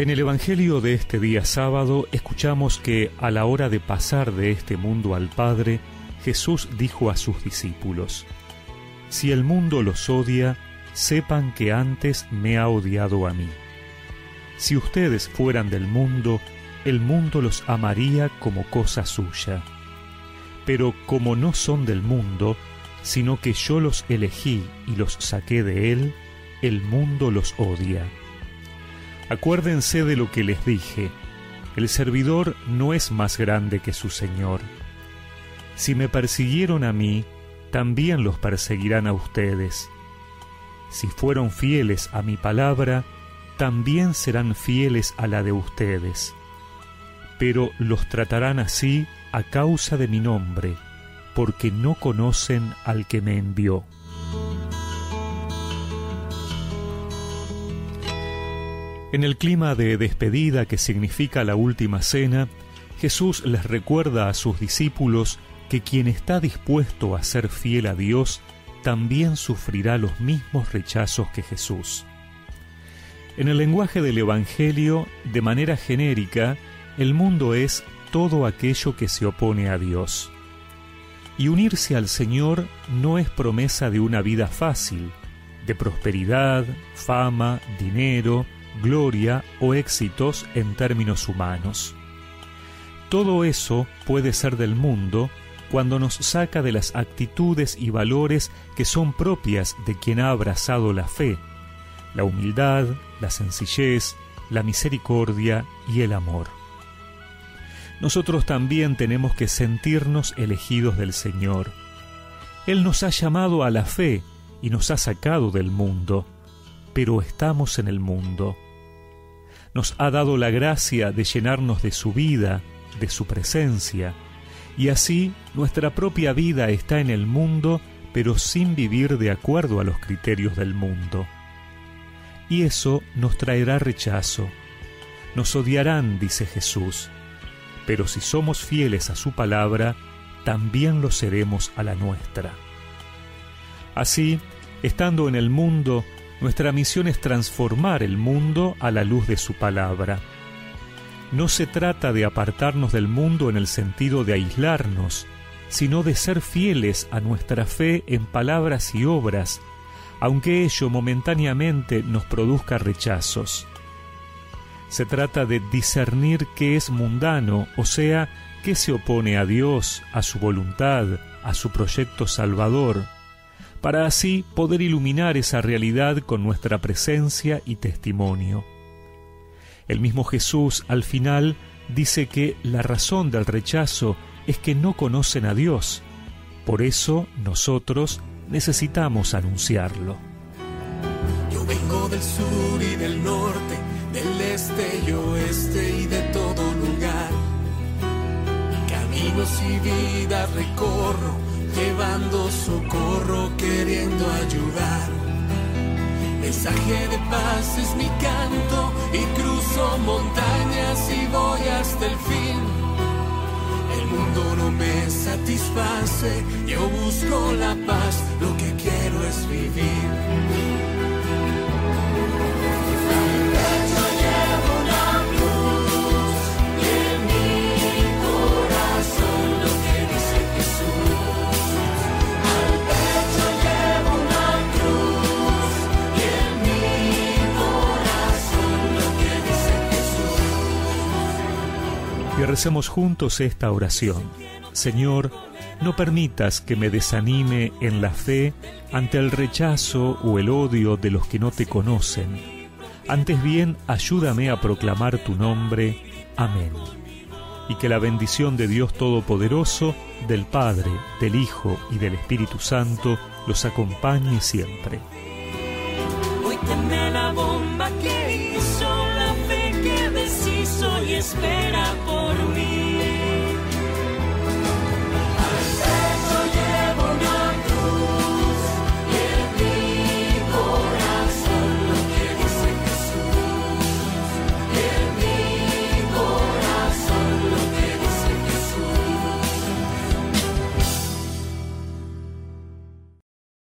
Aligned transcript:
En 0.00 0.08
el 0.08 0.18
Evangelio 0.18 0.80
de 0.80 0.94
este 0.94 1.20
día 1.20 1.44
sábado 1.44 2.08
escuchamos 2.10 2.78
que 2.78 3.10
a 3.18 3.30
la 3.30 3.44
hora 3.44 3.68
de 3.68 3.80
pasar 3.80 4.32
de 4.32 4.50
este 4.50 4.78
mundo 4.78 5.14
al 5.14 5.28
Padre, 5.28 5.78
Jesús 6.24 6.70
dijo 6.78 7.10
a 7.10 7.18
sus 7.18 7.44
discípulos, 7.44 8.24
Si 9.10 9.30
el 9.30 9.44
mundo 9.44 9.82
los 9.82 10.08
odia, 10.08 10.56
sepan 10.94 11.52
que 11.52 11.74
antes 11.74 12.26
me 12.30 12.56
ha 12.56 12.66
odiado 12.68 13.26
a 13.26 13.34
mí. 13.34 13.50
Si 14.56 14.74
ustedes 14.74 15.28
fueran 15.28 15.68
del 15.68 15.86
mundo, 15.86 16.40
el 16.86 16.98
mundo 16.98 17.42
los 17.42 17.62
amaría 17.66 18.30
como 18.40 18.64
cosa 18.70 19.04
suya. 19.04 19.62
Pero 20.64 20.94
como 21.04 21.36
no 21.36 21.52
son 21.52 21.84
del 21.84 22.00
mundo, 22.00 22.56
sino 23.02 23.38
que 23.38 23.52
yo 23.52 23.80
los 23.80 24.06
elegí 24.08 24.64
y 24.86 24.96
los 24.96 25.18
saqué 25.18 25.62
de 25.62 25.92
él, 25.92 26.14
el 26.62 26.80
mundo 26.80 27.30
los 27.30 27.54
odia. 27.58 28.08
Acuérdense 29.30 30.04
de 30.04 30.16
lo 30.16 30.30
que 30.32 30.42
les 30.42 30.64
dije, 30.66 31.08
el 31.76 31.88
servidor 31.88 32.56
no 32.66 32.92
es 32.94 33.12
más 33.12 33.38
grande 33.38 33.78
que 33.78 33.92
su 33.92 34.10
Señor. 34.10 34.60
Si 35.76 35.94
me 35.94 36.08
persiguieron 36.08 36.82
a 36.82 36.92
mí, 36.92 37.24
también 37.70 38.24
los 38.24 38.38
perseguirán 38.38 39.06
a 39.06 39.12
ustedes. 39.12 39.88
Si 40.90 41.06
fueron 41.06 41.52
fieles 41.52 42.10
a 42.12 42.22
mi 42.22 42.36
palabra, 42.36 43.04
también 43.56 44.14
serán 44.14 44.56
fieles 44.56 45.14
a 45.16 45.28
la 45.28 45.44
de 45.44 45.52
ustedes. 45.52 46.34
Pero 47.38 47.70
los 47.78 48.08
tratarán 48.08 48.58
así 48.58 49.06
a 49.30 49.44
causa 49.44 49.96
de 49.96 50.08
mi 50.08 50.18
nombre, 50.18 50.74
porque 51.36 51.70
no 51.70 51.94
conocen 51.94 52.74
al 52.84 53.06
que 53.06 53.20
me 53.20 53.38
envió. 53.38 53.84
En 59.12 59.24
el 59.24 59.36
clima 59.36 59.74
de 59.74 59.96
despedida 59.96 60.66
que 60.66 60.78
significa 60.78 61.42
la 61.42 61.56
última 61.56 62.00
cena, 62.00 62.48
Jesús 63.00 63.44
les 63.44 63.64
recuerda 63.64 64.28
a 64.28 64.34
sus 64.34 64.60
discípulos 64.60 65.40
que 65.68 65.80
quien 65.80 66.06
está 66.06 66.38
dispuesto 66.38 67.16
a 67.16 67.22
ser 67.24 67.48
fiel 67.48 67.86
a 67.86 67.94
Dios 67.94 68.40
también 68.84 69.36
sufrirá 69.36 69.98
los 69.98 70.20
mismos 70.20 70.72
rechazos 70.72 71.28
que 71.30 71.42
Jesús. 71.42 72.04
En 73.36 73.48
el 73.48 73.58
lenguaje 73.58 74.00
del 74.00 74.18
Evangelio, 74.18 75.06
de 75.24 75.40
manera 75.40 75.76
genérica, 75.76 76.56
el 76.96 77.12
mundo 77.12 77.54
es 77.54 77.82
todo 78.12 78.46
aquello 78.46 78.96
que 78.96 79.08
se 79.08 79.26
opone 79.26 79.70
a 79.70 79.78
Dios. 79.78 80.30
Y 81.36 81.48
unirse 81.48 81.96
al 81.96 82.08
Señor 82.08 82.68
no 82.88 83.18
es 83.18 83.28
promesa 83.28 83.90
de 83.90 83.98
una 83.98 84.22
vida 84.22 84.46
fácil, 84.46 85.10
de 85.66 85.74
prosperidad, 85.74 86.64
fama, 86.94 87.60
dinero, 87.78 88.46
gloria 88.80 89.44
o 89.60 89.74
éxitos 89.74 90.46
en 90.54 90.74
términos 90.74 91.28
humanos. 91.28 91.94
Todo 93.08 93.44
eso 93.44 93.86
puede 94.06 94.32
ser 94.32 94.56
del 94.56 94.74
mundo 94.74 95.30
cuando 95.70 95.98
nos 95.98 96.14
saca 96.14 96.62
de 96.62 96.72
las 96.72 96.94
actitudes 96.94 97.76
y 97.78 97.90
valores 97.90 98.50
que 98.76 98.84
son 98.84 99.12
propias 99.12 99.76
de 99.86 99.98
quien 99.98 100.20
ha 100.20 100.30
abrazado 100.30 100.92
la 100.92 101.06
fe, 101.06 101.38
la 102.14 102.24
humildad, 102.24 102.86
la 103.20 103.30
sencillez, 103.30 104.16
la 104.48 104.62
misericordia 104.62 105.64
y 105.88 106.02
el 106.02 106.12
amor. 106.12 106.46
Nosotros 108.00 108.46
también 108.46 108.96
tenemos 108.96 109.34
que 109.34 109.46
sentirnos 109.46 110.34
elegidos 110.36 110.96
del 110.96 111.12
Señor. 111.12 111.70
Él 112.66 112.82
nos 112.82 113.02
ha 113.02 113.10
llamado 113.10 113.62
a 113.62 113.70
la 113.70 113.84
fe 113.84 114.22
y 114.62 114.70
nos 114.70 114.90
ha 114.90 114.96
sacado 114.96 115.50
del 115.50 115.70
mundo 115.70 116.26
pero 116.92 117.20
estamos 117.22 117.78
en 117.78 117.88
el 117.88 118.00
mundo. 118.00 118.56
Nos 119.74 119.94
ha 119.98 120.10
dado 120.10 120.36
la 120.36 120.50
gracia 120.50 121.12
de 121.12 121.24
llenarnos 121.24 121.82
de 121.82 121.92
su 121.92 122.12
vida, 122.12 122.60
de 122.98 123.08
su 123.08 123.26
presencia, 123.26 124.14
y 124.76 124.88
así 124.88 125.32
nuestra 125.54 125.94
propia 125.94 126.32
vida 126.32 126.70
está 126.70 127.00
en 127.00 127.10
el 127.10 127.26
mundo, 127.26 127.80
pero 128.12 128.38
sin 128.38 128.74
vivir 128.74 129.18
de 129.18 129.30
acuerdo 129.30 129.80
a 129.80 129.84
los 129.84 129.98
criterios 129.98 130.56
del 130.56 130.74
mundo. 130.74 131.26
Y 132.48 132.62
eso 132.62 133.02
nos 133.14 133.38
traerá 133.38 133.78
rechazo. 133.78 134.48
Nos 135.36 135.54
odiarán, 135.54 136.18
dice 136.18 136.46
Jesús, 136.46 137.10
pero 137.86 138.08
si 138.08 138.20
somos 138.20 138.64
fieles 138.64 139.10
a 139.10 139.16
su 139.16 139.32
palabra, 139.32 139.96
también 140.44 141.00
lo 141.02 141.10
seremos 141.10 141.72
a 141.76 141.82
la 141.82 141.94
nuestra. 141.94 142.52
Así, 143.94 144.40
estando 144.82 145.28
en 145.28 145.34
el 145.34 145.50
mundo, 145.50 146.04
nuestra 146.40 146.72
misión 146.72 147.06
es 147.06 147.20
transformar 147.20 148.02
el 148.02 148.16
mundo 148.16 148.76
a 148.80 148.90
la 148.90 149.04
luz 149.04 149.26
de 149.26 149.36
su 149.36 149.54
palabra. 149.54 150.20
No 151.32 151.48
se 151.48 151.66
trata 151.66 152.12
de 152.12 152.24
apartarnos 152.24 152.92
del 152.92 153.06
mundo 153.06 153.50
en 153.50 153.56
el 153.56 153.66
sentido 153.66 154.24
de 154.24 154.32
aislarnos, 154.32 155.26
sino 155.68 156.02
de 156.02 156.14
ser 156.14 156.40
fieles 156.40 157.08
a 157.10 157.20
nuestra 157.20 157.66
fe 157.66 158.02
en 158.06 158.26
palabras 158.26 158.94
y 158.94 159.04
obras, 159.04 159.60
aunque 160.18 160.64
ello 160.64 160.90
momentáneamente 160.90 162.02
nos 162.02 162.24
produzca 162.24 162.78
rechazos. 162.78 163.66
Se 164.88 165.06
trata 165.06 165.46
de 165.46 165.60
discernir 165.70 166.48
qué 166.56 166.74
es 166.74 166.90
mundano, 166.90 167.68
o 167.76 167.84
sea, 167.84 168.28
qué 168.64 168.74
se 168.74 168.92
opone 168.92 169.38
a 169.38 169.46
Dios, 169.46 170.02
a 170.12 170.22
su 170.22 170.40
voluntad, 170.40 171.06
a 171.44 171.54
su 171.54 171.70
proyecto 171.70 172.26
salvador, 172.26 173.04
para 173.80 174.06
así 174.06 174.44
poder 174.54 174.82
iluminar 174.82 175.36
esa 175.36 175.60
realidad 175.60 176.18
con 176.18 176.42
nuestra 176.42 176.78
presencia 176.78 177.62
y 177.64 177.76
testimonio. 177.76 178.64
El 179.88 180.00
mismo 180.00 180.24
Jesús 180.24 180.84
al 180.88 181.02
final 181.02 181.56
dice 181.88 182.26
que 182.26 182.56
la 182.62 182.82
razón 182.82 183.30
del 183.30 183.46
rechazo 183.46 184.16
es 184.46 184.58
que 184.58 184.74
no 184.74 184.96
conocen 184.96 185.46
a 185.46 185.54
Dios. 185.54 186.02
Por 186.64 186.82
eso 186.82 187.26
nosotros 187.42 188.20
necesitamos 188.48 189.34
anunciarlo. 189.34 190.16
Yo 191.52 191.64
vengo 191.64 192.08
del 192.08 192.22
sur 192.22 192.82
y 192.82 192.96
del 192.96 193.24
norte, 193.24 193.78
del 194.12 194.40
este 194.40 195.00
y 195.06 195.12
oeste 195.12 196.00
y 196.02 196.06
de 196.06 196.20
todo 196.32 196.74
lugar. 196.74 197.30
Caminos 198.88 199.62
y 199.62 199.78
vida 199.80 200.46
recorro 200.54 201.59
llevando 201.74 202.50
socorro, 202.50 203.50
queriendo 203.56 204.24
ayudar. 204.30 205.08
Mensaje 206.40 207.08
de 207.08 207.18
paz 207.30 207.78
es 207.78 207.94
mi 207.96 208.08
canto 208.26 208.92
y 209.12 209.22
cruzo 209.38 209.98
montañas 209.98 210.98
y 211.10 211.26
voy 211.26 211.60
hasta 211.68 212.06
el 212.06 212.16
fin. 212.30 212.58
El 213.96 214.06
mundo 214.06 214.56
no 214.56 214.70
me 214.70 215.10
satisface, 215.10 216.44
yo 216.66 216.88
busco 216.88 217.52
la 217.52 217.76
paz, 217.86 218.22
y 242.40 242.44
recemos 242.44 242.88
juntos 242.88 243.40
esta 243.40 243.70
oración. 243.70 244.22
Señor, 244.72 245.30
no 245.82 245.94
permitas 245.94 246.62
que 246.62 246.74
me 246.74 246.88
desanime 246.88 247.70
en 247.82 248.00
la 248.00 248.10
fe 248.10 248.54
ante 248.92 249.18
el 249.18 249.30
rechazo 249.30 250.18
o 250.22 250.38
el 250.38 250.48
odio 250.48 250.96
de 250.96 251.10
los 251.10 251.26
que 251.26 251.38
no 251.38 251.50
te 251.50 251.66
conocen. 251.66 252.68
Antes 253.08 253.42
bien, 253.42 253.76
ayúdame 253.86 254.48
a 254.48 254.58
proclamar 254.58 255.18
tu 255.18 255.34
nombre. 255.34 256.00
Amén. 256.36 256.72
Y 257.68 257.74
que 257.74 257.90
la 257.90 257.98
bendición 257.98 258.56
de 258.56 258.68
Dios 258.68 258.94
Todopoderoso, 258.94 259.94
del 260.26 260.46
Padre, 260.46 260.90
del 261.20 261.34
Hijo 261.34 261.78
y 261.90 261.98
del 261.98 262.14
Espíritu 262.14 262.58
Santo 262.58 263.18
los 263.46 263.66
acompañe 263.66 264.40
siempre. 264.40 264.98
Hoy 266.42 266.56
la 267.12 267.32
bomba 267.32 267.90
que 268.02 268.54
hizo 268.56 268.88
la 268.88 269.34
fe 269.46 269.72
que 269.82 270.10
deshizo 270.10 271.04
y 271.04 271.12
espera 271.14 271.94
por. 272.06 272.19